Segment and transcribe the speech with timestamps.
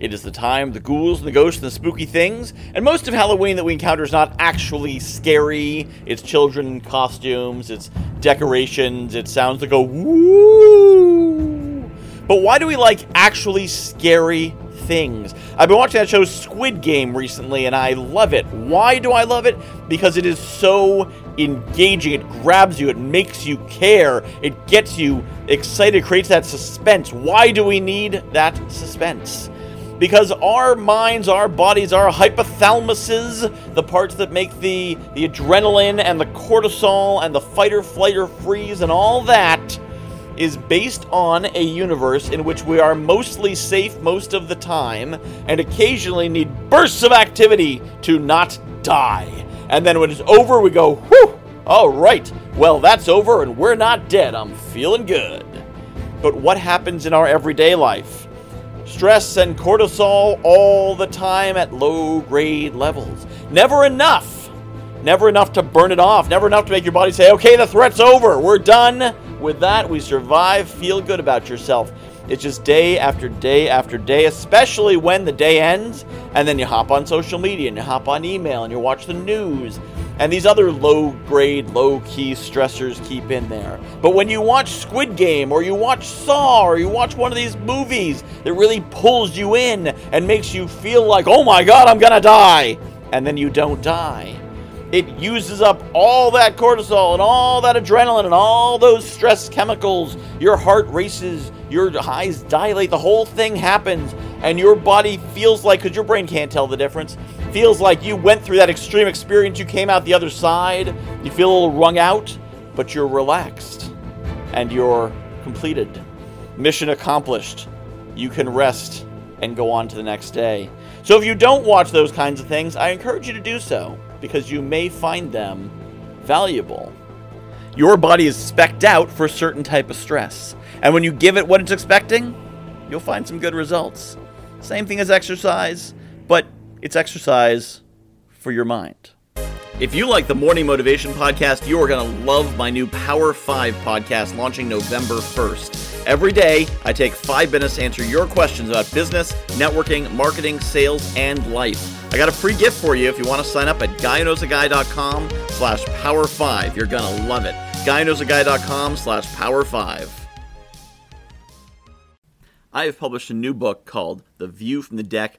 [0.00, 3.06] It is the time the ghouls and the ghosts and the spooky things, and most
[3.06, 5.86] of Halloween that we encounter is not actually scary.
[6.04, 11.34] It's children in costumes, it's decorations, it sounds like a woo.
[12.26, 15.32] But why do we like actually scary things?
[15.56, 18.46] I've been watching that show Squid Game recently, and I love it.
[18.46, 19.56] Why do I love it?
[19.88, 22.14] Because it is so engaging.
[22.14, 27.12] It grabs you, it makes you care, it gets you excited, creates that suspense.
[27.12, 29.50] Why do we need that suspense?
[29.98, 36.20] Because our minds, our bodies, our hypothalamuses, the parts that make the, the adrenaline and
[36.20, 39.78] the cortisol and the fight or flight or freeze and all that,
[40.36, 45.14] is based on a universe in which we are mostly safe most of the time
[45.46, 49.46] and occasionally need bursts of activity to not die.
[49.68, 53.76] And then when it's over, we go, whew, all right, well, that's over and we're
[53.76, 54.34] not dead.
[54.34, 55.46] I'm feeling good.
[56.20, 58.23] But what happens in our everyday life?
[58.84, 63.26] Stress and cortisol all the time at low grade levels.
[63.50, 64.50] Never enough.
[65.02, 66.28] Never enough to burn it off.
[66.28, 68.40] Never enough to make your body say, okay, the threat's over.
[68.40, 69.88] We're done with that.
[69.88, 70.68] We survive.
[70.68, 71.92] Feel good about yourself.
[72.26, 76.64] It's just day after day after day, especially when the day ends, and then you
[76.64, 79.78] hop on social media and you hop on email and you watch the news
[80.18, 83.80] and these other low grade, low key stressors keep in there.
[84.00, 87.36] But when you watch Squid Game or you watch Saw or you watch one of
[87.36, 91.88] these movies that really pulls you in and makes you feel like, oh my god,
[91.88, 92.78] I'm gonna die,
[93.12, 94.40] and then you don't die.
[94.92, 100.16] It uses up all that cortisol and all that adrenaline and all those stress chemicals.
[100.38, 105.82] Your heart races, your eyes dilate, the whole thing happens, and your body feels like,
[105.82, 107.16] because your brain can't tell the difference,
[107.54, 110.88] feels like you went through that extreme experience, you came out the other side,
[111.22, 112.36] you feel a little wrung out,
[112.74, 113.92] but you're relaxed
[114.54, 115.12] and you're
[115.44, 116.02] completed.
[116.56, 117.68] Mission accomplished.
[118.16, 119.06] You can rest
[119.40, 120.68] and go on to the next day.
[121.04, 123.96] So if you don't watch those kinds of things, I encourage you to do so
[124.20, 125.70] because you may find them
[126.24, 126.92] valuable.
[127.76, 130.56] Your body is specked out for a certain type of stress.
[130.82, 132.34] And when you give it what it's expecting,
[132.90, 134.16] you'll find some good results.
[134.58, 135.94] Same thing as exercise,
[136.26, 136.46] but
[136.84, 137.80] it's exercise
[138.28, 139.12] for your mind.
[139.80, 143.32] If you like the Morning Motivation Podcast, you are going to love my new Power
[143.32, 146.04] 5 podcast launching November 1st.
[146.04, 151.16] Every day, I take five minutes to answer your questions about business, networking, marketing, sales,
[151.16, 152.12] and life.
[152.12, 155.30] I got a free gift for you if you want to sign up at guywhoknowsaguy.com
[155.48, 156.76] slash power 5.
[156.76, 157.54] You're going to love it.
[157.86, 160.20] guywhoknowsaguy.com slash power 5.
[162.74, 165.38] I have published a new book called The View from the Deck